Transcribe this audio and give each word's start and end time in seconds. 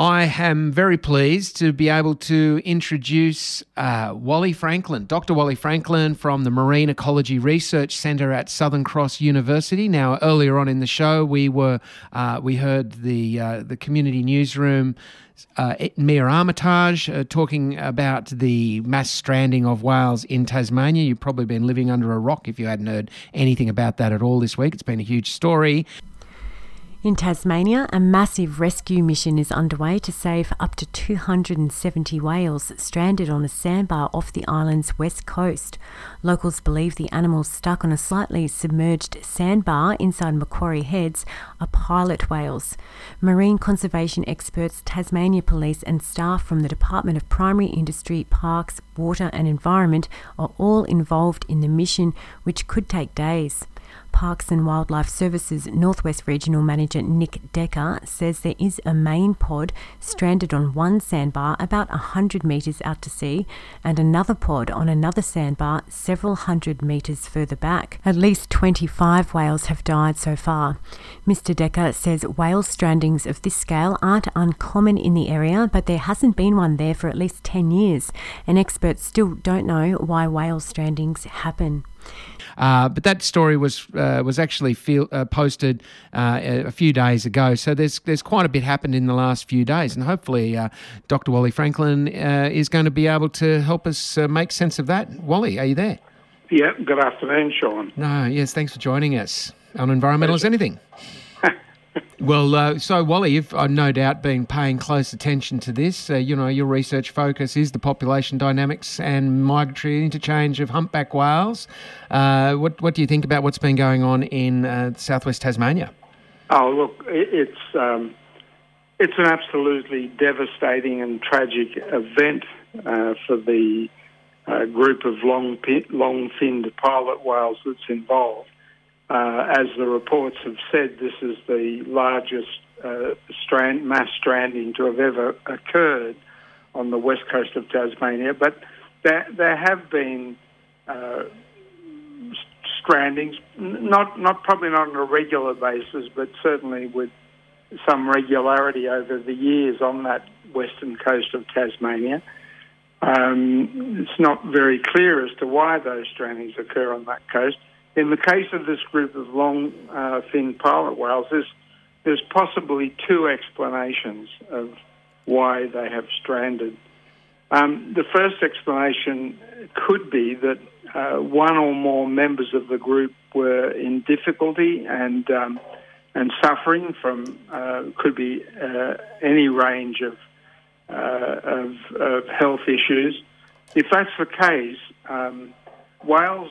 I 0.00 0.24
am 0.24 0.72
very 0.72 0.96
pleased 0.96 1.58
to 1.58 1.74
be 1.74 1.90
able 1.90 2.14
to 2.14 2.62
introduce 2.64 3.62
uh, 3.76 4.14
Wally 4.16 4.54
Franklin, 4.54 5.04
Dr. 5.04 5.34
Wally 5.34 5.54
Franklin 5.54 6.14
from 6.14 6.44
the 6.44 6.50
Marine 6.50 6.88
Ecology 6.88 7.38
Research 7.38 7.94
Centre 7.94 8.32
at 8.32 8.48
Southern 8.48 8.82
Cross 8.82 9.20
University. 9.20 9.88
Now, 9.88 10.18
earlier 10.22 10.56
on 10.58 10.68
in 10.68 10.80
the 10.80 10.86
show, 10.86 11.26
we 11.26 11.50
were 11.50 11.80
uh, 12.14 12.40
we 12.42 12.56
heard 12.56 12.92
the 12.92 13.40
uh, 13.40 13.62
the 13.62 13.76
community 13.76 14.22
newsroom. 14.22 14.96
Uh, 15.58 15.74
Mia 15.98 16.24
Armitage 16.24 17.10
uh, 17.10 17.24
talking 17.28 17.78
about 17.78 18.26
the 18.26 18.80
mass 18.80 19.10
stranding 19.10 19.66
of 19.66 19.82
whales 19.82 20.24
in 20.24 20.46
Tasmania. 20.46 21.02
You've 21.02 21.20
probably 21.20 21.44
been 21.44 21.66
living 21.66 21.90
under 21.90 22.10
a 22.14 22.18
rock 22.18 22.48
if 22.48 22.58
you 22.58 22.66
hadn't 22.66 22.86
heard 22.86 23.10
anything 23.34 23.68
about 23.68 23.98
that 23.98 24.12
at 24.12 24.22
all 24.22 24.40
this 24.40 24.56
week. 24.56 24.72
It's 24.72 24.82
been 24.82 25.00
a 25.00 25.02
huge 25.02 25.30
story. 25.30 25.84
In 27.02 27.16
Tasmania, 27.16 27.88
a 27.94 27.98
massive 27.98 28.60
rescue 28.60 29.02
mission 29.02 29.38
is 29.38 29.50
underway 29.50 29.98
to 30.00 30.12
save 30.12 30.52
up 30.60 30.76
to 30.76 30.84
270 30.84 32.20
whales 32.20 32.72
stranded 32.76 33.30
on 33.30 33.42
a 33.42 33.48
sandbar 33.48 34.10
off 34.12 34.34
the 34.34 34.46
island's 34.46 34.98
west 34.98 35.24
coast. 35.24 35.78
Locals 36.22 36.60
believe 36.60 36.96
the 36.96 37.10
animals 37.10 37.48
stuck 37.48 37.86
on 37.86 37.90
a 37.90 37.96
slightly 37.96 38.46
submerged 38.46 39.16
sandbar 39.24 39.94
inside 39.94 40.34
Macquarie 40.34 40.82
Heads 40.82 41.24
are 41.58 41.68
pilot 41.68 42.28
whales. 42.28 42.76
Marine 43.22 43.56
conservation 43.56 44.22
experts, 44.28 44.82
Tasmania 44.84 45.40
Police, 45.40 45.82
and 45.84 46.02
staff 46.02 46.42
from 46.42 46.60
the 46.60 46.68
Department 46.68 47.16
of 47.16 47.26
Primary 47.30 47.68
Industry, 47.68 48.26
Parks, 48.28 48.82
Water 48.98 49.30
and 49.32 49.48
Environment 49.48 50.06
are 50.38 50.50
all 50.58 50.84
involved 50.84 51.46
in 51.48 51.60
the 51.60 51.68
mission, 51.68 52.12
which 52.42 52.66
could 52.66 52.90
take 52.90 53.14
days. 53.14 53.64
Parks 54.12 54.50
and 54.50 54.66
Wildlife 54.66 55.08
Services 55.08 55.66
Northwest 55.66 56.24
Regional 56.26 56.62
Manager 56.62 57.02
Nic 57.02 57.40
Deka 57.52 58.06
says 58.06 58.40
there 58.40 58.54
is 58.58 58.80
a 58.84 58.92
main 58.92 59.34
pod 59.34 59.72
stranded 59.98 60.52
on 60.52 60.74
one 60.74 61.00
sandbar 61.00 61.56
about 61.58 61.90
100 61.90 62.44
metres 62.44 62.82
out 62.84 63.00
to 63.02 63.10
sea 63.10 63.46
and 63.82 63.98
another 63.98 64.34
pod 64.34 64.70
on 64.70 64.88
another 64.88 65.22
sandbar 65.22 65.82
several 65.88 66.34
hundred 66.34 66.82
metres 66.82 67.26
further 67.26 67.56
back. 67.56 68.00
At 68.04 68.16
least 68.16 68.50
25 68.50 69.32
whales 69.32 69.66
have 69.66 69.84
died 69.84 70.16
so 70.16 70.36
far. 70.36 70.78
Mr. 71.26 71.54
Deka 71.54 71.94
says 71.94 72.22
whale 72.22 72.62
strandings 72.62 73.26
of 73.26 73.42
this 73.42 73.56
scale 73.56 73.98
aren't 74.02 74.28
uncommon 74.34 74.98
in 74.98 75.14
the 75.14 75.28
area, 75.28 75.68
but 75.72 75.86
there 75.86 75.98
hasn't 75.98 76.36
been 76.36 76.56
one 76.56 76.76
there 76.76 76.94
for 76.94 77.08
at 77.08 77.16
least 77.16 77.44
10 77.44 77.70
years, 77.70 78.12
and 78.46 78.58
experts 78.58 79.04
still 79.04 79.34
don't 79.34 79.66
know 79.66 79.92
why 79.92 80.26
whale 80.26 80.60
strandings 80.60 81.24
happen. 81.24 81.84
Uh, 82.58 82.88
but 82.88 83.04
that 83.04 83.22
story 83.22 83.56
was 83.56 83.86
uh, 83.94 84.22
was 84.24 84.38
actually 84.38 84.74
feel, 84.74 85.08
uh, 85.12 85.24
posted 85.24 85.82
uh, 86.12 86.40
a 86.42 86.70
few 86.70 86.92
days 86.92 87.24
ago. 87.24 87.54
So 87.54 87.74
there's 87.74 88.00
there's 88.00 88.22
quite 88.22 88.44
a 88.44 88.48
bit 88.48 88.62
happened 88.62 88.94
in 88.94 89.06
the 89.06 89.14
last 89.14 89.48
few 89.48 89.64
days, 89.64 89.96
and 89.96 90.04
hopefully 90.04 90.56
uh, 90.56 90.68
Dr. 91.08 91.32
Wally 91.32 91.50
Franklin 91.50 92.08
uh, 92.08 92.50
is 92.52 92.68
going 92.68 92.84
to 92.84 92.90
be 92.90 93.06
able 93.06 93.30
to 93.30 93.62
help 93.62 93.86
us 93.86 94.16
make 94.16 94.52
sense 94.52 94.78
of 94.78 94.86
that. 94.86 95.10
Wally, 95.20 95.58
are 95.58 95.64
you 95.64 95.74
there? 95.74 95.98
Yeah. 96.50 96.72
Good 96.84 96.98
afternoon, 96.98 97.52
Sean. 97.58 97.92
No. 97.96 98.26
Yes. 98.26 98.52
Thanks 98.52 98.72
for 98.72 98.78
joining 98.78 99.16
us 99.16 99.52
on 99.76 99.88
Environmental 99.88 100.34
as 100.34 100.44
Anything. 100.44 100.78
Well, 102.20 102.54
uh, 102.54 102.78
so 102.78 103.02
Wally, 103.02 103.30
you've 103.30 103.54
uh, 103.54 103.66
no 103.66 103.92
doubt 103.92 104.22
been 104.22 104.44
paying 104.44 104.76
close 104.76 105.14
attention 105.14 105.58
to 105.60 105.72
this. 105.72 106.10
Uh, 106.10 106.16
you 106.16 106.36
know, 106.36 106.48
your 106.48 106.66
research 106.66 107.12
focus 107.12 107.56
is 107.56 107.72
the 107.72 107.78
population 107.78 108.36
dynamics 108.36 109.00
and 109.00 109.42
migratory 109.42 110.04
interchange 110.04 110.60
of 110.60 110.68
humpback 110.68 111.14
whales. 111.14 111.66
Uh, 112.10 112.54
what 112.56 112.78
what 112.82 112.94
do 112.94 113.00
you 113.00 113.06
think 113.06 113.24
about 113.24 113.42
what's 113.42 113.56
been 113.56 113.74
going 113.74 114.02
on 114.02 114.24
in 114.24 114.66
uh, 114.66 114.92
southwest 114.96 115.40
Tasmania? 115.40 115.92
Oh, 116.50 116.70
look, 116.70 117.06
it's 117.08 117.58
um, 117.74 118.14
it's 118.98 119.14
an 119.16 119.26
absolutely 119.26 120.08
devastating 120.08 121.00
and 121.00 121.22
tragic 121.22 121.68
event 121.76 122.44
uh, 122.84 123.14
for 123.26 123.38
the 123.38 123.88
group 124.46 125.06
of 125.06 125.14
long 125.24 125.56
long 125.88 126.28
finned 126.38 126.70
pilot 126.76 127.24
whales 127.24 127.56
that's 127.64 127.78
involved. 127.88 128.50
Uh, 129.10 129.44
as 129.58 129.66
the 129.76 129.86
reports 129.86 130.36
have 130.44 130.56
said, 130.70 130.96
this 131.00 131.12
is 131.20 131.36
the 131.48 131.82
largest 131.84 132.60
uh, 132.84 133.14
strand, 133.44 133.84
mass 133.84 134.08
stranding 134.16 134.72
to 134.72 134.84
have 134.84 135.00
ever 135.00 135.34
occurred 135.46 136.14
on 136.76 136.90
the 136.92 136.98
west 136.98 137.22
coast 137.30 137.56
of 137.56 137.68
Tasmania. 137.70 138.32
But 138.34 138.56
there, 139.02 139.26
there 139.36 139.56
have 139.56 139.90
been 139.90 140.36
uh, 140.86 141.24
strandings, 142.80 143.34
not, 143.58 144.20
not 144.20 144.44
probably 144.44 144.68
not 144.68 144.88
on 144.88 144.94
a 144.94 145.02
regular 145.02 145.54
basis, 145.54 146.08
but 146.14 146.28
certainly 146.40 146.86
with 146.86 147.10
some 147.88 148.08
regularity 148.08 148.88
over 148.88 149.18
the 149.18 149.34
years 149.34 149.80
on 149.80 150.04
that 150.04 150.24
western 150.54 150.96
coast 150.96 151.34
of 151.34 151.44
Tasmania. 151.48 152.22
Um, 153.02 154.06
it's 154.08 154.20
not 154.20 154.44
very 154.44 154.80
clear 154.94 155.26
as 155.26 155.36
to 155.38 155.46
why 155.46 155.80
those 155.80 156.06
strandings 156.16 156.56
occur 156.58 156.94
on 156.94 157.06
that 157.06 157.22
coast. 157.32 157.56
In 157.96 158.10
the 158.10 158.16
case 158.16 158.46
of 158.52 158.66
this 158.66 158.80
group 158.92 159.14
of 159.14 159.28
long 159.28 159.72
uh, 159.90 160.20
fin 160.32 160.54
pilot 160.54 160.96
whales, 160.96 161.26
there's, 161.30 161.52
there's 162.04 162.22
possibly 162.30 162.94
two 163.08 163.28
explanations 163.28 164.28
of 164.50 164.76
why 165.24 165.66
they 165.66 165.88
have 165.88 166.06
stranded. 166.22 166.76
Um, 167.50 167.94
the 167.94 168.04
first 168.14 168.42
explanation 168.42 169.38
could 169.74 170.10
be 170.10 170.34
that 170.36 170.58
uh, 170.94 171.20
one 171.20 171.56
or 171.56 171.74
more 171.74 172.06
members 172.06 172.54
of 172.54 172.68
the 172.68 172.78
group 172.78 173.12
were 173.34 173.70
in 173.70 174.02
difficulty 174.02 174.86
and 174.86 175.28
um, 175.30 175.60
and 176.14 176.32
suffering 176.42 176.94
from 177.00 177.38
uh, 177.52 177.84
could 177.96 178.14
be 178.14 178.44
uh, 178.60 178.94
any 179.22 179.48
range 179.48 180.00
of, 180.00 180.16
uh, 180.88 181.40
of, 181.44 181.76
of 182.00 182.28
health 182.28 182.62
issues. 182.66 183.22
If 183.74 183.86
that's 183.90 184.10
the 184.18 184.26
case, 184.26 184.78
um, 185.08 185.54
whales 186.04 186.50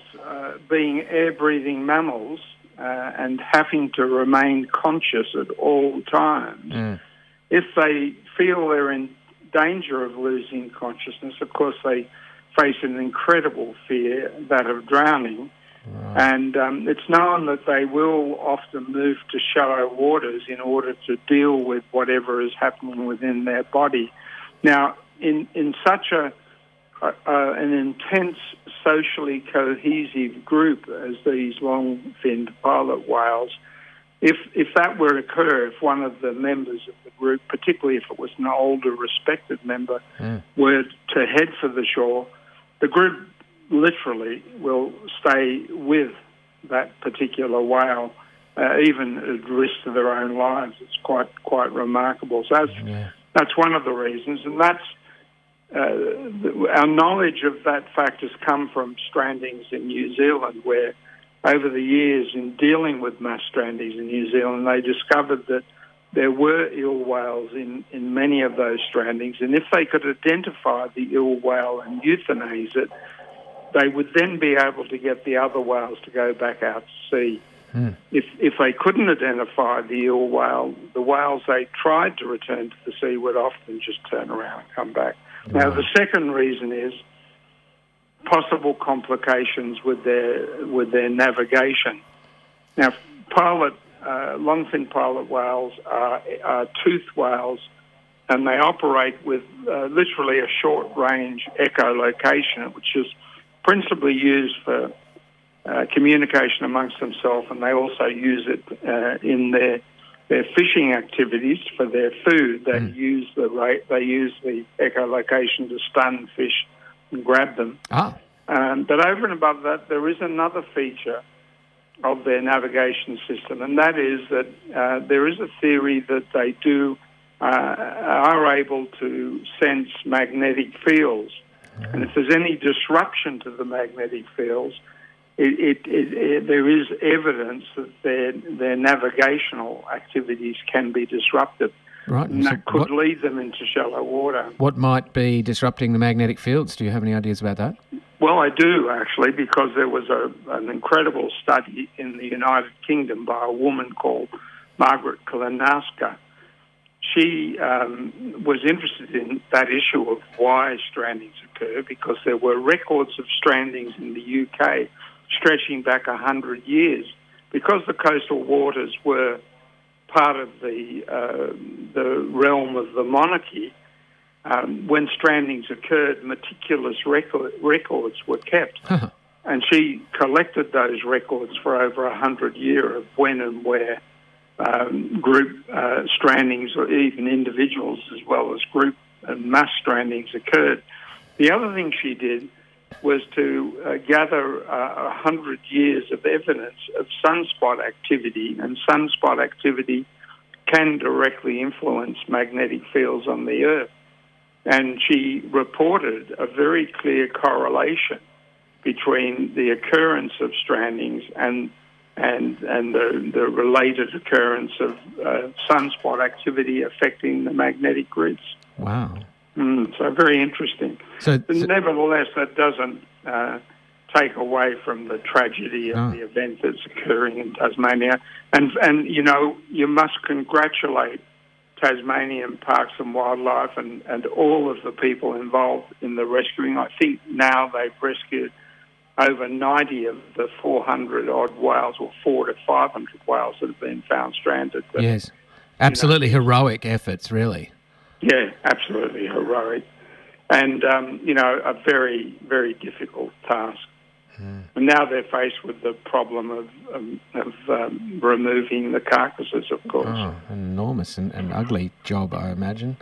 being 0.69 1.01
air 1.09 1.33
breathing 1.33 1.85
mammals 1.85 2.39
uh, 2.77 3.11
and 3.17 3.41
having 3.41 3.91
to 3.95 4.05
remain 4.05 4.67
conscious 4.71 5.27
at 5.39 5.49
all 5.57 6.01
times, 6.03 6.71
mm. 6.71 6.99
if 7.49 7.65
they 7.75 8.15
feel 8.37 8.69
they're 8.69 8.91
in 8.91 9.09
danger 9.51 10.03
of 10.03 10.15
losing 10.15 10.69
consciousness, 10.69 11.33
of 11.41 11.51
course, 11.51 11.75
they 11.83 12.07
face 12.57 12.75
an 12.83 12.97
incredible 12.97 13.75
fear, 13.87 14.31
that 14.49 14.67
of 14.67 14.85
drowning. 14.85 15.49
Right. 15.87 16.33
And 16.33 16.57
um, 16.57 16.87
it's 16.87 17.07
known 17.09 17.47
that 17.47 17.65
they 17.65 17.85
will 17.85 18.35
often 18.39 18.91
move 18.91 19.17
to 19.31 19.39
shallow 19.53 19.91
waters 19.93 20.43
in 20.47 20.59
order 20.59 20.93
to 21.07 21.17
deal 21.27 21.63
with 21.63 21.83
whatever 21.91 22.41
is 22.41 22.51
happening 22.59 23.05
within 23.05 23.45
their 23.45 23.63
body. 23.63 24.11
Now, 24.61 24.97
in, 25.19 25.47
in 25.53 25.73
such 25.85 26.11
a 26.11 26.33
uh, 27.01 27.11
an 27.25 27.73
intense 27.73 28.37
socially 28.83 29.43
cohesive 29.51 30.43
group 30.45 30.87
as 30.89 31.15
these 31.25 31.55
long-finned 31.61 32.51
pilot 32.61 33.07
whales. 33.07 33.51
If 34.21 34.35
if 34.53 34.67
that 34.75 34.97
were 34.97 35.09
to 35.09 35.19
occur, 35.19 35.67
if 35.67 35.81
one 35.81 36.03
of 36.03 36.19
the 36.21 36.33
members 36.33 36.81
of 36.87 36.95
the 37.05 37.11
group, 37.17 37.41
particularly 37.47 37.97
if 37.97 38.03
it 38.11 38.19
was 38.19 38.31
an 38.37 38.47
older, 38.47 38.91
respected 38.91 39.63
member, 39.63 40.01
mm. 40.19 40.43
were 40.57 40.83
to 40.83 41.25
head 41.25 41.49
for 41.61 41.69
the 41.69 41.85
shore, 41.85 42.27
the 42.81 42.87
group 42.87 43.27
literally 43.69 44.43
will 44.59 44.91
stay 45.21 45.65
with 45.69 46.11
that 46.69 46.99
particular 46.99 47.61
whale, 47.61 48.11
uh, 48.57 48.79
even 48.79 49.17
at 49.17 49.49
risk 49.49 49.73
to 49.85 49.93
their 49.93 50.11
own 50.11 50.35
lives. 50.35 50.75
It's 50.81 50.97
quite 51.03 51.29
quite 51.43 51.71
remarkable. 51.71 52.43
So 52.49 52.55
that's 52.55 52.71
yeah. 52.83 53.11
that's 53.33 53.55
one 53.55 53.73
of 53.73 53.85
the 53.85 53.91
reasons, 53.91 54.41
and 54.43 54.59
that's 54.59 54.83
our 55.75 56.87
knowledge 56.87 57.43
of 57.43 57.63
that 57.65 57.85
fact 57.95 58.21
has 58.21 58.31
come 58.45 58.69
from 58.73 58.95
strandings 59.13 59.71
in 59.71 59.87
New 59.87 60.15
Zealand, 60.15 60.61
where 60.63 60.93
over 61.43 61.69
the 61.69 61.81
years 61.81 62.31
in 62.33 62.55
dealing 62.57 63.01
with 63.01 63.21
mass 63.21 63.41
strandings 63.53 63.97
in 63.97 64.07
New 64.07 64.31
Zealand, 64.31 64.67
they 64.67 64.81
discovered 64.81 65.45
that 65.47 65.63
there 66.13 66.31
were 66.31 66.67
ill 66.69 66.97
whales 66.97 67.51
in, 67.53 67.85
in 67.91 68.13
many 68.13 68.41
of 68.41 68.55
those 68.55 68.79
strandings, 68.93 69.41
and 69.41 69.53
if 69.53 69.63
they 69.71 69.85
could 69.85 70.05
identify 70.05 70.87
the 70.95 71.13
ill 71.13 71.39
whale 71.39 71.81
and 71.81 72.01
euthanize 72.01 72.75
it, 72.75 72.89
they 73.79 73.87
would 73.87 74.09
then 74.15 74.39
be 74.39 74.55
able 74.55 74.87
to 74.87 74.97
get 74.97 75.23
the 75.25 75.37
other 75.37 75.59
whales 75.59 75.99
to 76.05 76.11
go 76.11 76.33
back 76.33 76.63
out 76.63 76.83
to 76.83 77.15
sea. 77.15 77.41
Mm. 77.73 77.95
If 78.11 78.25
if 78.39 78.53
they 78.57 78.73
couldn't 78.73 79.09
identify 79.09 79.81
the 79.81 80.07
ill 80.07 80.27
whale, 80.27 80.73
the 80.95 81.01
whales 81.01 81.43
they 81.47 81.67
tried 81.79 82.17
to 82.17 82.25
return 82.25 82.71
to 82.71 82.75
the 82.85 82.93
sea 82.99 83.15
would 83.15 83.37
often 83.37 83.79
just 83.79 83.99
turn 84.09 84.31
around 84.31 84.61
and 84.61 84.69
come 84.75 84.91
back. 84.91 85.15
Now, 85.51 85.71
the 85.71 85.83
second 85.97 86.31
reason 86.31 86.71
is 86.71 86.93
possible 88.25 88.75
complications 88.75 89.83
with 89.83 90.03
their 90.03 90.65
with 90.67 90.91
their 90.91 91.09
navigation. 91.09 92.01
Now, 92.77 92.93
pilot 93.29 93.73
uh, 94.03 94.37
longfin 94.37 94.89
pilot 94.89 95.29
whales 95.29 95.73
are, 95.85 96.21
are 96.43 96.67
toothed 96.83 97.15
whales, 97.15 97.59
and 98.29 98.45
they 98.45 98.57
operate 98.57 99.25
with 99.25 99.43
uh, 99.67 99.85
literally 99.85 100.39
a 100.39 100.47
short 100.61 100.95
range 100.95 101.47
echolocation, 101.59 102.73
which 102.75 102.95
is 102.95 103.07
principally 103.63 104.13
used 104.13 104.55
for 104.63 104.91
uh, 105.65 105.85
communication 105.93 106.63
amongst 106.63 106.99
themselves, 106.99 107.47
and 107.49 107.61
they 107.61 107.73
also 107.73 108.05
use 108.05 108.47
it 108.47 108.63
uh, 108.87 109.17
in 109.27 109.51
their 109.51 109.81
their 110.29 110.45
fishing 110.55 110.93
activities 110.93 111.57
for 111.75 111.87
their 111.87 112.11
food. 112.23 112.63
They 112.65 112.79
mm. 112.79 112.95
use 112.95 113.27
the 113.35 113.81
they 113.89 114.01
use 114.01 114.33
the 114.43 114.63
echolocation 114.79 115.69
to 115.69 115.79
stun 115.89 116.29
fish 116.35 116.65
and 117.11 117.25
grab 117.25 117.57
them. 117.57 117.79
Ah. 117.91 118.17
Um, 118.47 118.85
but 118.87 119.05
over 119.05 119.25
and 119.25 119.33
above 119.33 119.63
that, 119.63 119.89
there 119.89 120.07
is 120.07 120.17
another 120.21 120.63
feature 120.73 121.21
of 122.03 122.23
their 122.23 122.41
navigation 122.41 123.19
system, 123.27 123.61
and 123.61 123.77
that 123.77 123.99
is 123.99 124.21
that 124.29 124.47
uh, 124.73 125.05
there 125.07 125.27
is 125.27 125.39
a 125.39 125.47
theory 125.59 125.99
that 126.07 126.23
they 126.33 126.55
do 126.63 126.97
uh, 127.41 127.45
are 127.45 128.57
able 128.57 128.85
to 128.99 129.41
sense 129.61 129.89
magnetic 130.05 130.77
fields, 130.85 131.31
mm. 131.77 131.93
and 131.93 132.03
if 132.03 132.09
there's 132.15 132.33
any 132.33 132.55
disruption 132.55 133.39
to 133.39 133.51
the 133.51 133.65
magnetic 133.65 134.25
fields, 134.37 134.75
it, 135.39 135.79
it, 135.87 136.13
it, 136.13 136.47
there 136.47 136.69
is 136.69 136.87
evidence 137.01 137.63
that 137.77 137.89
their 138.03 138.33
their 138.33 138.75
navigational 138.75 139.85
activities 139.93 140.57
can 140.71 140.91
be 140.91 141.05
disrupted. 141.05 141.71
Right. 142.07 142.29
And 142.29 142.45
that 142.45 142.65
could 142.65 142.89
what, 142.89 142.91
lead 142.91 143.21
them 143.21 143.39
into 143.39 143.65
shallow 143.73 144.03
water. 144.03 144.51
What 144.57 144.77
might 144.77 145.13
be 145.13 145.41
disrupting 145.41 145.93
the 145.93 145.99
magnetic 145.99 146.39
fields? 146.39 146.75
Do 146.75 146.83
you 146.83 146.91
have 146.91 147.03
any 147.03 147.13
ideas 147.13 147.39
about 147.39 147.57
that? 147.57 147.75
Well, 148.19 148.39
I 148.39 148.49
do 148.49 148.89
actually, 148.89 149.31
because 149.31 149.69
there 149.75 149.87
was 149.87 150.09
a, 150.09 150.31
an 150.51 150.69
incredible 150.69 151.29
study 151.41 151.89
in 151.97 152.17
the 152.17 152.25
United 152.25 152.71
Kingdom 152.85 153.25
by 153.25 153.45
a 153.45 153.51
woman 153.51 153.93
called 153.93 154.27
Margaret 154.77 155.19
Klinowska. 155.25 156.17
She 157.15 157.57
um, 157.59 158.43
was 158.45 158.59
interested 158.67 159.15
in 159.15 159.41
that 159.53 159.67
issue 159.69 160.09
of 160.09 160.17
why 160.37 160.75
strandings 160.91 161.37
occur 161.45 161.83
because 161.87 162.17
there 162.25 162.37
were 162.37 162.59
records 162.59 163.11
of 163.19 163.25
strandings 163.41 163.97
in 163.97 164.15
the 164.15 164.41
UK 164.43 164.89
stretching 165.37 165.81
back 165.81 166.07
a 166.07 166.17
hundred 166.17 166.65
years. 166.65 167.05
Because 167.51 167.81
the 167.87 167.93
coastal 167.93 168.43
waters 168.43 168.95
were 169.03 169.39
part 170.07 170.39
of 170.39 170.49
the 170.61 171.03
uh, 171.07 171.53
the 171.93 172.27
realm 172.31 172.75
of 172.75 172.93
the 172.93 173.03
monarchy, 173.03 173.73
um, 174.45 174.87
when 174.87 175.07
strandings 175.07 175.69
occurred, 175.71 176.23
meticulous 176.23 176.97
record, 177.05 177.53
records 177.61 178.15
were 178.27 178.37
kept. 178.37 178.79
And 179.45 179.63
she 179.71 180.01
collected 180.19 180.73
those 180.73 181.03
records 181.03 181.53
for 181.63 181.81
over 181.81 182.05
a 182.05 182.15
hundred 182.15 182.55
years 182.55 182.97
of 182.97 183.05
when 183.15 183.41
and 183.41 183.63
where 183.63 184.01
um, 184.59 185.21
group 185.21 185.65
uh, 185.69 186.03
strandings 186.21 186.75
or 186.75 186.91
even 186.91 187.27
individuals 187.27 187.99
as 188.13 188.19
well 188.27 188.53
as 188.53 188.59
group 188.71 188.95
and 189.23 189.45
mass 189.45 189.69
strandings 189.83 190.35
occurred. 190.35 190.83
The 191.37 191.51
other 191.51 191.73
thing 191.73 191.93
she 192.01 192.13
did 192.13 192.49
was 193.01 193.21
to 193.35 193.81
uh, 193.85 193.97
gather 194.07 194.67
uh, 194.67 194.73
a 194.73 195.07
uh, 195.07 195.13
hundred 195.13 195.59
years 195.69 196.03
of 196.11 196.25
evidence 196.25 196.75
of 196.97 197.07
sunspot 197.23 197.85
activity, 197.85 198.57
and 198.59 198.77
sunspot 198.87 199.43
activity 199.43 200.05
can 200.65 200.97
directly 200.97 201.61
influence 201.61 202.17
magnetic 202.27 202.81
fields 202.93 203.27
on 203.27 203.45
the 203.45 203.63
Earth. 203.63 203.89
And 204.65 204.99
she 205.07 205.41
reported 205.51 206.31
a 206.37 206.45
very 206.45 206.85
clear 207.01 207.27
correlation 207.27 208.19
between 208.83 209.53
the 209.55 209.71
occurrence 209.71 210.33
of 210.41 210.51
strandings 210.65 211.23
and 211.35 211.71
and 212.17 212.57
and 212.63 212.93
the, 212.93 213.31
the 213.33 213.41
related 213.41 214.13
occurrence 214.13 214.71
of 214.79 214.91
uh, 215.25 215.47
sunspot 215.69 216.23
activity 216.23 216.81
affecting 216.81 217.45
the 217.45 217.53
magnetic 217.53 218.09
grids. 218.09 218.41
Wow. 218.77 219.17
Mm, 219.59 219.97
so 219.97 220.09
very 220.11 220.41
interesting. 220.41 220.97
So, 221.19 221.37
so 221.37 221.53
nevertheless, 221.65 222.27
that 222.37 222.55
doesn't 222.55 223.01
uh, 223.25 223.59
take 224.15 224.35
away 224.35 224.75
from 224.85 225.09
the 225.09 225.17
tragedy 225.17 225.89
of 225.91 225.97
oh. 225.97 226.11
the 226.11 226.23
event 226.23 226.59
that's 226.63 226.79
occurring 226.85 227.39
in 227.39 227.53
Tasmania. 227.53 228.21
And 228.53 228.71
and 228.81 229.07
you 229.07 229.21
know 229.21 229.57
you 229.69 229.85
must 229.85 230.21
congratulate 230.25 231.19
Tasmanian 231.81 232.57
Parks 232.57 232.93
and 232.99 233.13
Wildlife 233.13 233.77
and, 233.77 234.01
and 234.03 234.25
all 234.27 234.71
of 234.71 234.77
the 234.83 234.91
people 234.91 235.35
involved 235.35 235.93
in 236.01 236.15
the 236.15 236.25
rescuing. 236.25 236.77
I 236.77 236.87
think 236.97 237.19
now 237.29 237.69
they've 237.69 237.91
rescued 238.01 238.51
over 239.17 239.49
90 239.49 240.05
of 240.05 240.17
the 240.37 240.47
400 240.61 241.29
odd 241.29 241.57
whales, 241.57 241.95
or 241.99 242.11
four 242.23 242.45
to 242.45 242.53
500 242.65 243.19
whales 243.27 243.55
that 243.59 243.67
have 243.67 243.79
been 243.79 244.01
found 244.03 244.33
stranded. 244.33 244.83
But, 244.93 245.03
yes, 245.03 245.29
absolutely 245.81 246.27
you 246.27 246.33
know, 246.35 246.43
heroic 246.43 246.85
efforts, 246.85 247.29
really. 247.29 247.71
Yeah, 248.21 248.51
absolutely 248.63 249.27
heroic. 249.27 249.85
And, 250.49 250.83
um, 250.83 251.19
you 251.23 251.33
know, 251.33 251.59
a 251.63 251.73
very, 251.89 252.35
very 252.47 252.73
difficult 252.73 253.31
task. 253.47 253.79
Mm. 254.41 254.63
And 254.75 254.85
now 254.85 255.05
they're 255.05 255.23
faced 255.23 255.63
with 255.63 255.81
the 255.83 255.93
problem 256.05 256.49
of, 256.49 256.69
um, 256.93 257.19
of 257.35 257.53
um, 257.69 258.19
removing 258.21 258.93
the 258.93 258.99
carcasses, 258.99 259.65
of 259.71 259.79
course. 259.91 260.07
Oh, 260.09 260.35
an 260.49 260.71
enormous 260.71 261.17
and, 261.17 261.31
and 261.33 261.53
ugly 261.53 261.91
job, 262.03 262.33
I 262.33 262.51
imagine 262.51 262.97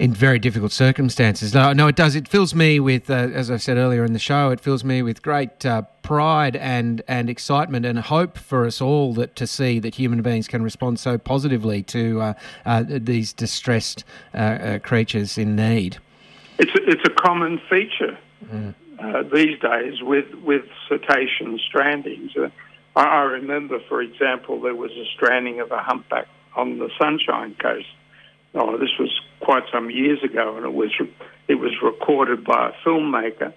in 0.00 0.14
very 0.14 0.38
difficult 0.38 0.72
circumstances. 0.72 1.52
No, 1.52 1.74
no, 1.74 1.86
it 1.86 1.94
does. 1.94 2.16
It 2.16 2.26
fills 2.26 2.54
me 2.54 2.80
with, 2.80 3.10
uh, 3.10 3.28
as 3.34 3.50
I 3.50 3.58
said 3.58 3.76
earlier 3.76 4.02
in 4.02 4.14
the 4.14 4.18
show, 4.18 4.48
it 4.48 4.58
fills 4.58 4.82
me 4.82 5.02
with 5.02 5.20
great 5.20 5.66
uh, 5.66 5.82
pride 6.02 6.56
and 6.56 7.02
and 7.06 7.28
excitement 7.28 7.84
and 7.84 7.98
hope 7.98 8.38
for 8.38 8.64
us 8.64 8.80
all 8.80 9.12
that 9.14 9.36
to 9.36 9.46
see 9.46 9.78
that 9.78 9.96
human 9.96 10.22
beings 10.22 10.48
can 10.48 10.62
respond 10.62 10.98
so 10.98 11.18
positively 11.18 11.82
to 11.82 12.20
uh, 12.22 12.32
uh 12.64 12.82
these 12.88 13.34
distressed 13.34 14.02
uh, 14.32 14.38
uh, 14.38 14.78
creatures 14.78 15.36
in 15.36 15.54
need. 15.54 15.98
It's 16.58 16.74
a, 16.74 16.90
it's 16.90 17.04
a 17.04 17.22
common 17.22 17.60
feature 17.68 18.18
mm. 18.42 18.74
these 19.30 19.58
days 19.60 20.00
with 20.00 20.32
with 20.42 20.64
cetacean 20.88 21.60
strandings. 21.70 22.30
I 22.96 23.20
remember, 23.20 23.80
for 23.86 24.00
example, 24.00 24.62
there 24.62 24.74
was 24.74 24.92
a 24.92 25.04
stranding 25.14 25.60
of 25.60 25.70
a 25.70 25.78
humpback 25.78 26.26
on 26.56 26.78
the 26.78 26.90
Sunshine 26.98 27.54
Coast 27.56 27.86
oh, 28.54 28.78
this 28.78 28.90
was 28.98 29.10
quite 29.40 29.64
some 29.72 29.90
years 29.90 30.22
ago, 30.22 30.56
and 30.56 30.64
it 30.64 30.72
was 30.72 30.90
it 31.48 31.54
was 31.54 31.72
recorded 31.82 32.44
by 32.44 32.70
a 32.70 32.86
filmmaker, 32.86 33.52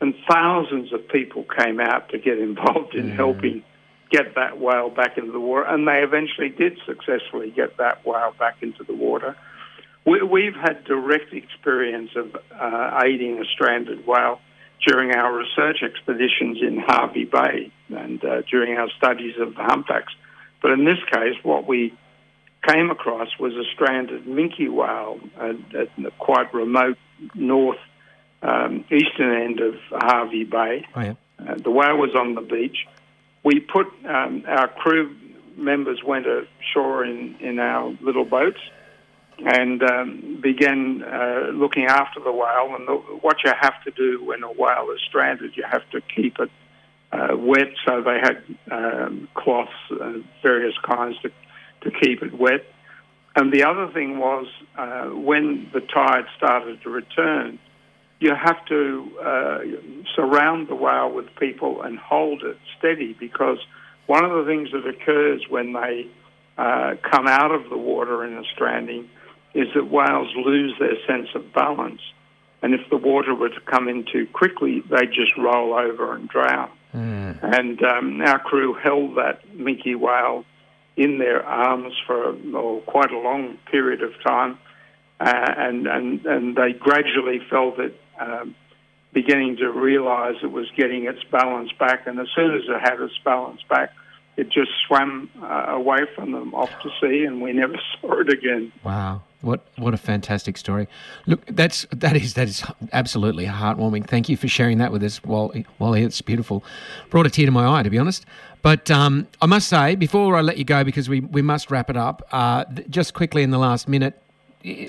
and 0.00 0.14
thousands 0.28 0.92
of 0.92 1.08
people 1.08 1.44
came 1.58 1.80
out 1.80 2.08
to 2.10 2.18
get 2.18 2.38
involved 2.38 2.94
in 2.94 3.10
mm. 3.10 3.16
helping 3.16 3.62
get 4.10 4.34
that 4.36 4.58
whale 4.58 4.90
back 4.90 5.18
into 5.18 5.32
the 5.32 5.40
water, 5.40 5.64
and 5.64 5.86
they 5.86 6.02
eventually 6.02 6.48
did 6.48 6.78
successfully 6.86 7.50
get 7.50 7.76
that 7.78 8.06
whale 8.06 8.32
back 8.38 8.56
into 8.62 8.84
the 8.84 8.94
water. 8.94 9.36
We, 10.04 10.44
have 10.44 10.54
had 10.54 10.84
direct 10.84 11.32
experience 11.32 12.10
of 12.14 12.36
uh, 12.52 13.00
aiding 13.04 13.40
a 13.40 13.44
stranded 13.44 14.06
whale 14.06 14.40
during 14.86 15.10
our 15.12 15.36
research 15.36 15.82
expeditions 15.82 16.58
in 16.62 16.78
Hervey 16.78 17.24
Bay 17.24 17.72
and 17.88 18.24
uh, 18.24 18.42
during 18.42 18.76
our 18.76 18.88
studies 18.96 19.34
of 19.40 19.56
the 19.56 19.64
humpbacks. 19.64 20.12
But 20.62 20.72
in 20.72 20.84
this 20.84 20.98
case, 21.12 21.34
what 21.42 21.66
we 21.66 21.92
came 22.66 22.90
across 22.90 23.28
was 23.38 23.52
a 23.54 23.64
stranded 23.74 24.24
minke 24.24 24.70
whale 24.70 25.20
at, 25.36 25.56
at 25.74 25.88
the 25.96 26.10
quite 26.18 26.52
remote 26.52 26.98
north 27.34 27.78
um, 28.42 28.84
eastern 28.90 29.42
end 29.42 29.60
of 29.60 29.74
Hervey 29.90 30.44
Bay. 30.44 30.86
Oh, 30.94 31.00
yeah. 31.00 31.14
uh, 31.38 31.54
the 31.56 31.70
whale 31.70 31.96
was 31.96 32.14
on 32.14 32.34
the 32.34 32.40
beach. 32.40 32.86
We 33.42 33.60
put 33.60 33.86
um, 34.04 34.44
our 34.46 34.68
crew 34.68 35.14
members 35.56 36.02
went 36.04 36.26
ashore 36.26 37.04
in, 37.04 37.36
in 37.40 37.58
our 37.58 37.96
little 38.00 38.24
boats 38.24 38.60
and 39.38 39.82
um, 39.82 40.40
began 40.42 41.02
uh, 41.02 41.50
looking 41.52 41.86
after 41.86 42.20
the 42.20 42.32
whale. 42.32 42.74
And 42.74 42.88
the, 42.88 42.94
what 43.20 43.38
you 43.44 43.52
have 43.58 43.82
to 43.84 43.90
do 43.90 44.24
when 44.24 44.42
a 44.42 44.52
whale 44.52 44.90
is 44.94 45.00
stranded, 45.08 45.56
you 45.56 45.64
have 45.70 45.88
to 45.90 46.00
keep 46.00 46.38
it 46.38 46.50
uh, 47.12 47.36
wet. 47.36 47.72
So 47.86 48.02
they 48.02 48.18
had 48.18 48.42
um, 48.70 49.28
cloths, 49.34 49.70
uh, 49.90 50.14
various 50.42 50.74
kinds 50.84 51.18
to 51.22 51.30
to 51.86 51.98
keep 52.00 52.22
it 52.22 52.38
wet. 52.38 52.64
And 53.34 53.52
the 53.52 53.64
other 53.64 53.88
thing 53.92 54.18
was 54.18 54.46
uh, 54.76 55.06
when 55.06 55.70
the 55.72 55.80
tide 55.80 56.24
started 56.36 56.82
to 56.82 56.90
return, 56.90 57.58
you 58.18 58.32
have 58.34 58.64
to 58.66 59.18
uh, 59.22 59.58
surround 60.14 60.68
the 60.68 60.74
whale 60.74 61.12
with 61.12 61.26
people 61.36 61.82
and 61.82 61.98
hold 61.98 62.42
it 62.42 62.56
steady 62.78 63.14
because 63.18 63.58
one 64.06 64.24
of 64.24 64.30
the 64.30 64.50
things 64.50 64.70
that 64.72 64.86
occurs 64.86 65.42
when 65.50 65.74
they 65.74 66.06
uh, 66.56 66.94
come 67.02 67.26
out 67.26 67.52
of 67.52 67.68
the 67.68 67.76
water 67.76 68.24
in 68.24 68.38
a 68.38 68.44
stranding 68.54 69.10
is 69.54 69.68
that 69.74 69.90
whales 69.90 70.28
lose 70.36 70.74
their 70.78 70.96
sense 71.06 71.28
of 71.34 71.52
balance. 71.52 72.00
And 72.62 72.74
if 72.74 72.88
the 72.88 72.96
water 72.96 73.34
were 73.34 73.50
to 73.50 73.60
come 73.60 73.88
in 73.88 74.06
too 74.10 74.26
quickly, 74.32 74.82
they 74.88 75.06
just 75.06 75.36
roll 75.36 75.74
over 75.74 76.14
and 76.14 76.26
drown. 76.28 76.70
Mm. 76.94 77.38
And 77.42 77.82
um, 77.82 78.22
our 78.22 78.38
crew 78.38 78.74
held 78.74 79.16
that 79.16 79.46
minke 79.54 79.94
whale 79.94 80.46
in 80.96 81.18
their 81.18 81.44
arms 81.44 81.94
for 82.06 82.36
oh, 82.54 82.82
quite 82.86 83.10
a 83.10 83.18
long 83.18 83.58
period 83.70 84.02
of 84.02 84.12
time, 84.24 84.58
uh, 85.20 85.54
and, 85.58 85.86
and, 85.86 86.24
and 86.26 86.56
they 86.56 86.72
gradually 86.72 87.40
felt 87.50 87.78
it 87.78 87.98
um, 88.20 88.54
beginning 89.12 89.56
to 89.56 89.70
realise 89.70 90.36
it 90.42 90.52
was 90.52 90.66
getting 90.76 91.04
its 91.04 91.22
balance 91.30 91.70
back, 91.78 92.06
and 92.06 92.18
as 92.18 92.28
soon 92.34 92.54
as 92.54 92.62
it 92.68 92.80
had 92.80 93.00
its 93.00 93.16
balance 93.24 93.60
back, 93.68 93.90
it 94.36 94.50
just 94.50 94.70
swam 94.86 95.30
uh, 95.42 95.66
away 95.68 96.00
from 96.14 96.32
them 96.32 96.54
off 96.54 96.70
to 96.82 96.90
sea, 97.00 97.24
and 97.24 97.40
we 97.40 97.52
never 97.52 97.76
saw 98.00 98.20
it 98.20 98.30
again. 98.30 98.72
Wow. 98.84 99.22
What 99.42 99.60
what 99.76 99.94
a 99.94 99.98
fantastic 99.98 100.56
story! 100.56 100.88
Look, 101.26 101.44
that's 101.46 101.86
that 101.90 102.16
is 102.16 102.34
that 102.34 102.48
is 102.48 102.64
absolutely 102.92 103.46
heartwarming. 103.46 104.06
Thank 104.06 104.28
you 104.28 104.36
for 104.36 104.48
sharing 104.48 104.78
that 104.78 104.92
with 104.92 105.02
us, 105.02 105.22
Wally. 105.24 105.66
Wally, 105.78 106.02
it's 106.02 106.20
beautiful. 106.22 106.64
Brought 107.10 107.26
a 107.26 107.30
tear 107.30 107.46
to 107.46 107.52
my 107.52 107.66
eye, 107.78 107.82
to 107.82 107.90
be 107.90 107.98
honest. 107.98 108.24
But 108.62 108.90
um, 108.90 109.28
I 109.40 109.46
must 109.46 109.68
say, 109.68 109.94
before 109.94 110.36
I 110.36 110.40
let 110.40 110.58
you 110.58 110.64
go, 110.64 110.82
because 110.82 111.08
we, 111.08 111.20
we 111.20 111.40
must 111.40 111.70
wrap 111.70 111.88
it 111.88 111.96
up, 111.96 112.26
uh, 112.32 112.64
just 112.90 113.14
quickly 113.14 113.44
in 113.44 113.50
the 113.50 113.58
last 113.58 113.86
minute, 113.86 114.20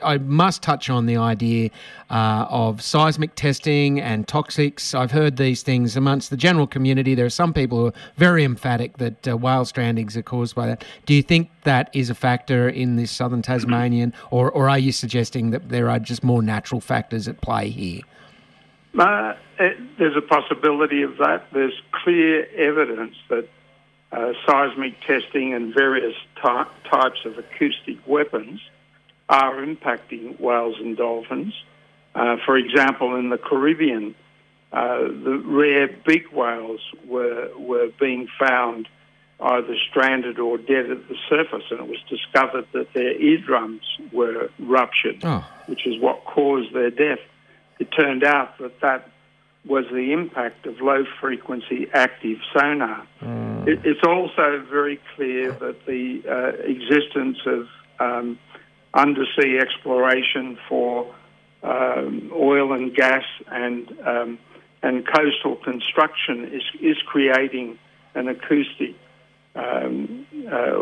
I 0.03 0.17
must 0.17 0.63
touch 0.63 0.89
on 0.89 1.05
the 1.05 1.17
idea 1.17 1.69
uh, 2.09 2.45
of 2.49 2.81
seismic 2.81 3.35
testing 3.35 3.99
and 3.99 4.25
toxics. 4.25 4.95
I've 4.95 5.11
heard 5.11 5.37
these 5.37 5.61
things 5.61 5.95
amongst 5.95 6.29
the 6.29 6.37
general 6.37 6.65
community. 6.65 7.13
There 7.13 7.25
are 7.25 7.29
some 7.29 7.53
people 7.53 7.77
who 7.77 7.87
are 7.87 7.93
very 8.15 8.43
emphatic 8.43 8.97
that 8.97 9.27
uh, 9.27 9.37
whale 9.37 9.65
strandings 9.65 10.15
are 10.15 10.23
caused 10.23 10.55
by 10.55 10.65
that. 10.67 10.83
Do 11.05 11.13
you 11.13 11.21
think 11.21 11.51
that 11.63 11.89
is 11.93 12.09
a 12.09 12.15
factor 12.15 12.67
in 12.67 12.95
this 12.95 13.11
southern 13.11 13.41
Tasmanian, 13.41 14.13
or, 14.31 14.49
or 14.51 14.69
are 14.69 14.79
you 14.79 14.91
suggesting 14.91 15.51
that 15.51 15.69
there 15.69 15.89
are 15.89 15.99
just 15.99 16.23
more 16.23 16.41
natural 16.41 16.81
factors 16.81 17.27
at 17.27 17.41
play 17.41 17.69
here? 17.69 18.01
Uh, 18.97 19.33
it, 19.59 19.77
there's 19.99 20.17
a 20.17 20.21
possibility 20.21 21.03
of 21.03 21.17
that. 21.17 21.45
There's 21.53 21.79
clear 21.91 22.47
evidence 22.55 23.15
that 23.29 23.47
uh, 24.11 24.33
seismic 24.47 24.99
testing 25.01 25.53
and 25.53 25.73
various 25.73 26.15
ty- 26.41 26.65
types 26.89 27.19
of 27.25 27.37
acoustic 27.37 27.97
weapons 28.07 28.59
are 29.29 29.55
impacting 29.55 30.39
whales 30.39 30.75
and 30.79 30.97
dolphins. 30.97 31.53
Uh, 32.15 32.37
for 32.45 32.57
example, 32.57 33.15
in 33.15 33.29
the 33.29 33.37
Caribbean, 33.37 34.15
uh, 34.71 34.99
the 34.99 35.41
rare 35.45 35.87
big 36.05 36.27
whales 36.29 36.81
were 37.05 37.49
were 37.57 37.89
being 37.99 38.27
found 38.39 38.87
either 39.39 39.75
stranded 39.89 40.39
or 40.39 40.57
dead 40.57 40.89
at 40.89 41.07
the 41.07 41.15
surface, 41.29 41.63
and 41.69 41.79
it 41.79 41.87
was 41.87 42.01
discovered 42.09 42.65
that 42.73 42.91
their 42.93 43.13
eardrums 43.21 43.83
were 44.11 44.49
ruptured, 44.57 45.23
oh. 45.23 45.45
which 45.67 45.85
is 45.85 45.99
what 46.01 46.25
caused 46.25 46.73
their 46.73 46.89
death. 46.89 47.19
It 47.79 47.89
turned 47.91 48.23
out 48.23 48.57
that 48.57 48.79
that 48.81 49.09
was 49.63 49.85
the 49.91 50.11
impact 50.11 50.65
of 50.65 50.79
low 50.81 51.05
frequency 51.21 51.87
active 51.93 52.39
sonar. 52.53 53.05
Mm. 53.21 53.67
It, 53.67 53.85
it's 53.85 54.03
also 54.03 54.65
very 54.69 54.99
clear 55.15 55.51
that 55.51 55.85
the 55.85 56.23
uh, 56.27 56.63
existence 56.63 57.37
of 57.45 57.67
um, 57.99 58.39
undersea 58.93 59.59
exploration 59.59 60.57
for 60.67 61.13
um, 61.63 62.31
oil 62.33 62.73
and 62.73 62.95
gas 62.95 63.23
and 63.47 63.97
um, 64.05 64.39
and 64.83 65.05
coastal 65.05 65.55
construction 65.55 66.45
is 66.53 66.63
is 66.81 66.97
creating 67.05 67.77
an 68.15 68.27
acoustic 68.27 68.95
um, 69.55 70.25
uh, 70.51 70.77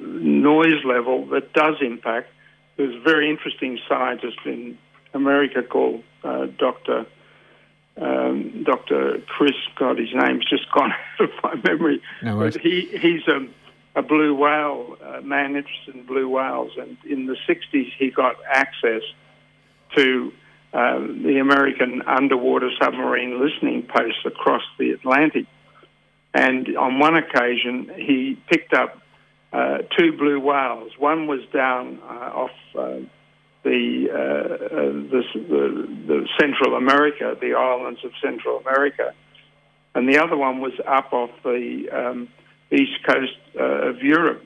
noise 0.00 0.84
level 0.84 1.26
that 1.26 1.52
does 1.52 1.76
impact. 1.80 2.28
There's 2.76 2.94
a 2.94 3.00
very 3.00 3.28
interesting 3.30 3.78
scientist 3.88 4.38
in 4.44 4.78
America 5.14 5.62
called 5.62 6.02
uh, 6.22 6.46
Dr. 6.58 7.06
Um, 7.96 8.62
Dr. 8.62 9.20
Chris, 9.26 9.56
God, 9.74 9.98
his 9.98 10.14
name's 10.14 10.48
just 10.48 10.70
gone 10.72 10.92
out 10.92 11.28
of 11.28 11.30
my 11.42 11.54
memory. 11.68 12.00
No 12.22 12.38
but 12.38 12.56
he, 12.56 12.82
he's 12.82 13.26
a 13.26 13.48
a 13.94 14.02
blue 14.02 14.34
whale, 14.34 14.96
uh, 15.04 15.20
man 15.20 15.56
interested 15.56 15.94
in 15.94 16.04
blue 16.04 16.28
whales, 16.28 16.72
and 16.78 16.96
in 17.08 17.26
the 17.26 17.36
60s 17.48 17.92
he 17.98 18.10
got 18.10 18.36
access 18.48 19.02
to 19.96 20.32
um, 20.72 21.22
the 21.22 21.38
American 21.38 22.02
underwater 22.02 22.70
submarine 22.80 23.40
listening 23.40 23.82
posts 23.82 24.20
across 24.26 24.62
the 24.78 24.90
Atlantic. 24.90 25.46
And 26.34 26.76
on 26.76 26.98
one 26.98 27.16
occasion, 27.16 27.90
he 27.96 28.38
picked 28.50 28.74
up 28.74 29.00
uh, 29.52 29.78
two 29.98 30.12
blue 30.16 30.38
whales. 30.38 30.92
One 30.98 31.26
was 31.26 31.40
down 31.52 31.98
uh, 32.02 32.30
off 32.34 32.50
uh, 32.78 32.98
the, 33.64 34.08
uh, 34.10 34.16
uh, 34.16 34.92
the, 35.10 35.22
the, 35.34 35.88
the 36.06 36.28
Central 36.38 36.76
America, 36.76 37.36
the 37.40 37.54
islands 37.54 38.00
of 38.04 38.12
Central 38.22 38.58
America, 38.58 39.14
and 39.94 40.08
the 40.08 40.18
other 40.18 40.36
one 40.36 40.60
was 40.60 40.74
up 40.86 41.12
off 41.12 41.30
the 41.42 41.88
um, 41.90 42.28
east 42.70 43.02
coast 43.06 43.38
uh, 43.58 43.88
of 43.90 44.02
Europe, 44.02 44.44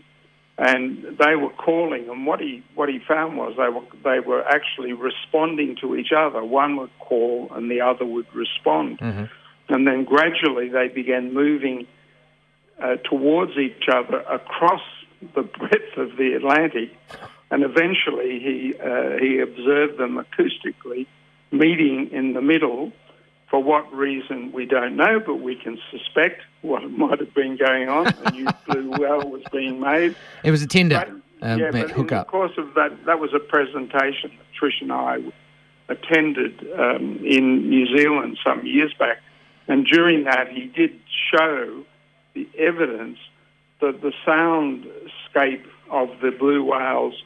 and 0.59 1.17
they 1.19 1.35
were 1.35 1.51
calling. 1.51 2.09
And 2.09 2.27
what 2.27 2.41
he 2.41 2.63
what 2.75 2.89
he 2.89 2.99
found 2.99 3.37
was 3.37 3.55
they 3.57 3.69
were 3.69 3.85
they 4.05 4.21
were 4.21 4.47
actually 4.47 4.93
responding 4.93 5.77
to 5.81 5.97
each 5.97 6.13
other. 6.17 6.45
One 6.45 6.77
would 6.77 6.97
call, 6.99 7.51
and 7.53 7.71
the 7.71 7.81
other 7.81 8.05
would 8.05 8.33
respond. 8.35 8.99
Mm-hmm. 8.99 9.25
And 9.69 9.87
then 9.87 10.05
gradually 10.05 10.69
they 10.69 10.89
began 10.89 11.33
moving 11.33 11.87
uh, 12.81 12.97
towards 12.97 13.57
each 13.57 13.89
other 13.91 14.19
across 14.19 14.83
the 15.35 15.43
breadth 15.43 15.97
of 15.97 16.17
the 16.17 16.35
Atlantic, 16.35 16.91
and 17.51 17.63
eventually 17.63 18.41
he 18.41 18.75
uh, 18.79 19.19
he 19.19 19.39
observed 19.39 19.99
them 19.99 20.23
acoustically 20.25 21.07
meeting 21.51 22.11
in 22.13 22.33
the 22.33 22.41
middle 22.41 22.93
for 23.53 23.63
what 23.63 23.93
reason, 23.93 24.51
we 24.51 24.65
don't 24.65 24.97
know, 24.97 25.21
but 25.21 25.35
we 25.35 25.55
can 25.55 25.79
suspect 25.91 26.41
what 26.63 26.91
might 26.91 27.21
have 27.21 27.35
been 27.35 27.59
going 27.59 27.87
on. 27.87 28.07
A 28.25 28.31
new 28.31 28.49
blue 28.67 28.91
well 28.93 29.29
was 29.29 29.43
being 29.53 29.79
made. 29.79 30.17
It 30.43 30.51
was 30.51 30.63
a 30.63 30.67
tender 30.67 31.21
but, 31.39 31.47
uh, 31.47 31.57
yeah, 31.57 31.71
but 31.71 31.91
in 31.91 32.07
the 32.07 32.25
course 32.25 32.57
of 32.57 32.73
that, 32.73 33.05
that 33.05 33.21
was 33.21 33.35
a 33.35 33.39
presentation 33.39 34.31
that 34.39 34.47
Trish 34.59 34.81
and 34.81 34.91
I 34.91 35.19
attended 35.91 36.67
um, 36.79 37.21
in 37.27 37.69
New 37.69 37.95
Zealand 37.95 38.39
some 38.43 38.65
years 38.65 38.95
back. 38.99 39.19
And 39.69 39.85
during 39.85 40.25
that, 40.25 40.49
he 40.49 40.69
did 40.69 40.99
show 41.31 41.85
the 42.33 42.49
evidence 42.57 43.19
that 43.83 44.01
the 44.01 44.15
soundscape 44.27 45.67
of 45.91 46.09
the 46.23 46.31
blue 46.31 46.65
whales 46.65 47.23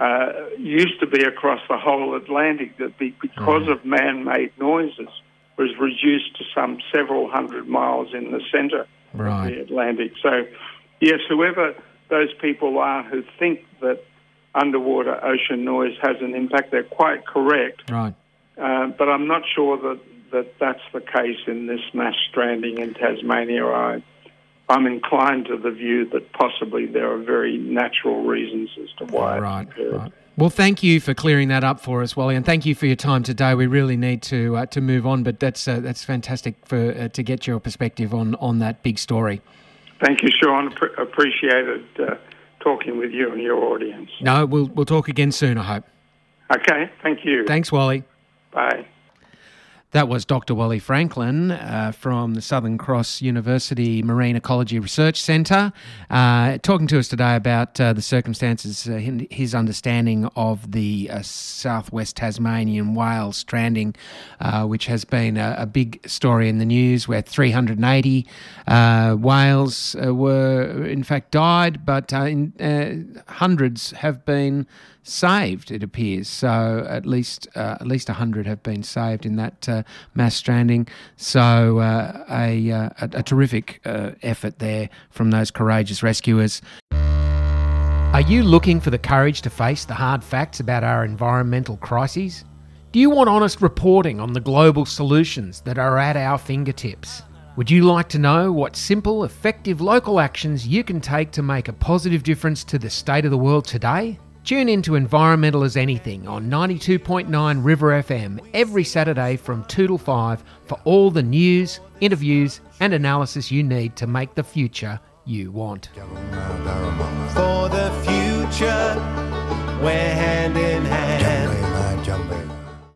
uh, 0.00 0.32
used 0.58 0.98
to 0.98 1.06
be 1.06 1.22
across 1.22 1.60
the 1.68 1.78
whole 1.78 2.16
Atlantic, 2.16 2.78
that 2.78 2.98
because 2.98 3.62
mm. 3.62 3.70
of 3.70 3.84
man 3.84 4.24
made 4.24 4.50
noises, 4.58 5.08
was 5.56 5.70
reduced 5.78 6.36
to 6.38 6.44
some 6.54 6.78
several 6.92 7.30
hundred 7.30 7.68
miles 7.68 8.08
in 8.14 8.30
the 8.30 8.40
centre 8.50 8.86
right. 9.12 9.46
of 9.46 9.54
the 9.54 9.60
Atlantic. 9.62 10.12
So, 10.22 10.44
yes, 11.00 11.20
whoever 11.28 11.74
those 12.08 12.32
people 12.40 12.78
are 12.78 13.02
who 13.02 13.22
think 13.38 13.64
that 13.80 14.04
underwater 14.54 15.24
ocean 15.24 15.64
noise 15.64 15.96
has 16.02 16.16
an 16.20 16.34
impact, 16.34 16.70
they're 16.70 16.82
quite 16.82 17.26
correct. 17.26 17.90
Right. 17.90 18.14
Uh, 18.58 18.88
but 18.88 19.08
I'm 19.08 19.26
not 19.26 19.42
sure 19.54 19.78
that, 19.78 20.00
that 20.32 20.58
that's 20.58 20.82
the 20.92 21.00
case 21.00 21.38
in 21.46 21.66
this 21.66 21.80
mass 21.94 22.14
stranding 22.30 22.78
in 22.78 22.94
Tasmania. 22.94 23.66
I, 23.66 24.02
I'm 24.68 24.86
inclined 24.86 25.46
to 25.46 25.56
the 25.56 25.70
view 25.70 26.08
that 26.10 26.32
possibly 26.32 26.86
there 26.86 27.12
are 27.12 27.18
very 27.18 27.56
natural 27.56 28.24
reasons 28.24 28.70
as 28.82 28.88
to 28.98 29.04
why 29.12 29.38
right, 29.38 29.68
right. 29.78 30.12
Well, 30.36 30.48
thank 30.50 30.82
you 30.82 30.98
for 30.98 31.12
clearing 31.12 31.48
that 31.48 31.62
up 31.62 31.78
for 31.78 32.02
us, 32.02 32.16
Wally, 32.16 32.36
and 32.36 32.44
thank 32.44 32.64
you 32.64 32.74
for 32.74 32.86
your 32.86 32.96
time 32.96 33.22
today. 33.22 33.54
We 33.54 33.66
really 33.66 33.98
need 33.98 34.22
to 34.22 34.56
uh, 34.56 34.66
to 34.66 34.80
move 34.80 35.06
on, 35.06 35.22
but 35.22 35.38
that's 35.38 35.68
uh, 35.68 35.80
that's 35.80 36.04
fantastic 36.04 36.54
for 36.64 36.92
uh, 36.92 37.08
to 37.08 37.22
get 37.22 37.46
your 37.46 37.60
perspective 37.60 38.14
on 38.14 38.34
on 38.36 38.58
that 38.60 38.82
big 38.82 38.98
story. 38.98 39.42
Thank 40.02 40.22
you, 40.22 40.30
Sean. 40.42 40.74
appreciated 40.96 41.84
uh, 42.00 42.14
talking 42.60 42.98
with 42.98 43.12
you 43.12 43.30
and 43.30 43.42
your 43.42 43.62
audience. 43.62 44.10
No, 44.22 44.46
we'll 44.46 44.66
we'll 44.68 44.86
talk 44.86 45.08
again 45.08 45.32
soon. 45.32 45.58
I 45.58 45.64
hope. 45.64 45.84
Okay. 46.54 46.90
Thank 47.02 47.24
you. 47.24 47.44
Thanks, 47.46 47.70
Wally. 47.70 48.04
Bye. 48.52 48.86
That 49.92 50.08
was 50.08 50.24
Dr. 50.24 50.54
Wally 50.54 50.78
Franklin 50.78 51.50
uh, 51.50 51.92
from 51.94 52.32
the 52.32 52.40
Southern 52.40 52.78
Cross 52.78 53.20
University 53.20 54.02
Marine 54.02 54.36
Ecology 54.36 54.78
Research 54.78 55.20
Centre, 55.20 55.70
uh, 56.08 56.56
talking 56.62 56.86
to 56.86 56.98
us 56.98 57.08
today 57.08 57.36
about 57.36 57.78
uh, 57.78 57.92
the 57.92 58.00
circumstances, 58.00 58.88
uh, 58.88 58.94
his 59.30 59.54
understanding 59.54 60.30
of 60.34 60.72
the 60.72 61.10
uh, 61.12 61.20
southwest 61.20 62.16
Tasmanian 62.16 62.94
whale 62.94 63.32
stranding, 63.32 63.94
uh, 64.40 64.64
which 64.64 64.86
has 64.86 65.04
been 65.04 65.36
a, 65.36 65.56
a, 65.58 65.66
big 65.66 66.00
story 66.08 66.48
in 66.48 66.56
the 66.56 66.64
news, 66.64 67.06
where 67.06 67.20
380 67.20 68.26
whales 69.18 69.94
were, 69.98 70.86
in 70.86 71.04
fact, 71.04 71.32
died, 71.32 71.84
but 71.84 72.10
in, 72.14 73.22
hundreds 73.28 73.90
have 73.90 74.24
been 74.24 74.66
saved. 75.02 75.70
It 75.70 75.82
appears 75.82 76.28
so. 76.28 76.86
At 76.88 77.06
least 77.06 77.48
uh, 77.54 77.78
at 77.80 77.86
least 77.86 78.08
hundred 78.08 78.46
have 78.46 78.62
been 78.62 78.82
saved 78.82 79.26
in 79.26 79.36
that 79.36 79.68
uh, 79.68 79.82
mass 80.14 80.34
stranding. 80.34 80.88
So 81.16 81.78
uh, 81.78 82.24
a, 82.30 82.70
uh, 82.70 82.90
a, 83.00 83.10
a 83.14 83.22
terrific 83.22 83.80
uh, 83.84 84.12
effort 84.22 84.58
there 84.58 84.88
from 85.10 85.30
those 85.30 85.50
courageous 85.50 86.02
rescuers. 86.02 86.62
Are 86.92 88.20
you 88.20 88.42
looking 88.42 88.78
for 88.78 88.90
the 88.90 88.98
courage 88.98 89.40
to 89.42 89.50
face 89.50 89.86
the 89.86 89.94
hard 89.94 90.22
facts 90.22 90.60
about 90.60 90.84
our 90.84 91.04
environmental 91.04 91.78
crises? 91.78 92.44
Do 92.92 92.98
you 92.98 93.08
want 93.08 93.30
honest 93.30 93.62
reporting 93.62 94.20
on 94.20 94.34
the 94.34 94.40
global 94.40 94.84
solutions 94.84 95.62
that 95.62 95.78
are 95.78 95.96
at 95.96 96.14
our 96.14 96.36
fingertips? 96.36 97.22
Would 97.56 97.70
you 97.70 97.84
like 97.84 98.10
to 98.10 98.18
know 98.18 98.52
what 98.52 98.76
simple, 98.76 99.24
effective 99.24 99.80
local 99.80 100.20
actions 100.20 100.66
you 100.66 100.84
can 100.84 101.00
take 101.00 101.30
to 101.32 101.42
make 101.42 101.68
a 101.68 101.72
positive 101.72 102.22
difference 102.22 102.64
to 102.64 102.78
the 102.78 102.90
state 102.90 103.24
of 103.24 103.30
the 103.30 103.38
world 103.38 103.64
today? 103.64 104.18
Tune 104.44 104.68
in 104.68 104.82
to 104.82 104.96
Environmental 104.96 105.62
as 105.62 105.76
Anything 105.76 106.26
on 106.26 106.50
92.9 106.50 107.64
River 107.64 108.02
FM 108.02 108.40
every 108.52 108.82
Saturday 108.82 109.36
from 109.36 109.64
2 109.66 109.86
to 109.86 109.96
5 109.96 110.44
for 110.66 110.80
all 110.84 111.12
the 111.12 111.22
news, 111.22 111.78
interviews, 112.00 112.60
and 112.80 112.92
analysis 112.92 113.52
you 113.52 113.62
need 113.62 113.94
to 113.94 114.08
make 114.08 114.34
the 114.34 114.42
future 114.42 114.98
you 115.24 115.52
want. 115.52 115.90
For 115.94 117.68
the 117.68 117.92
future, 118.02 118.96
we're 119.80 119.92
hand 119.92 120.56
in 120.56 120.84
hand. 120.86 121.71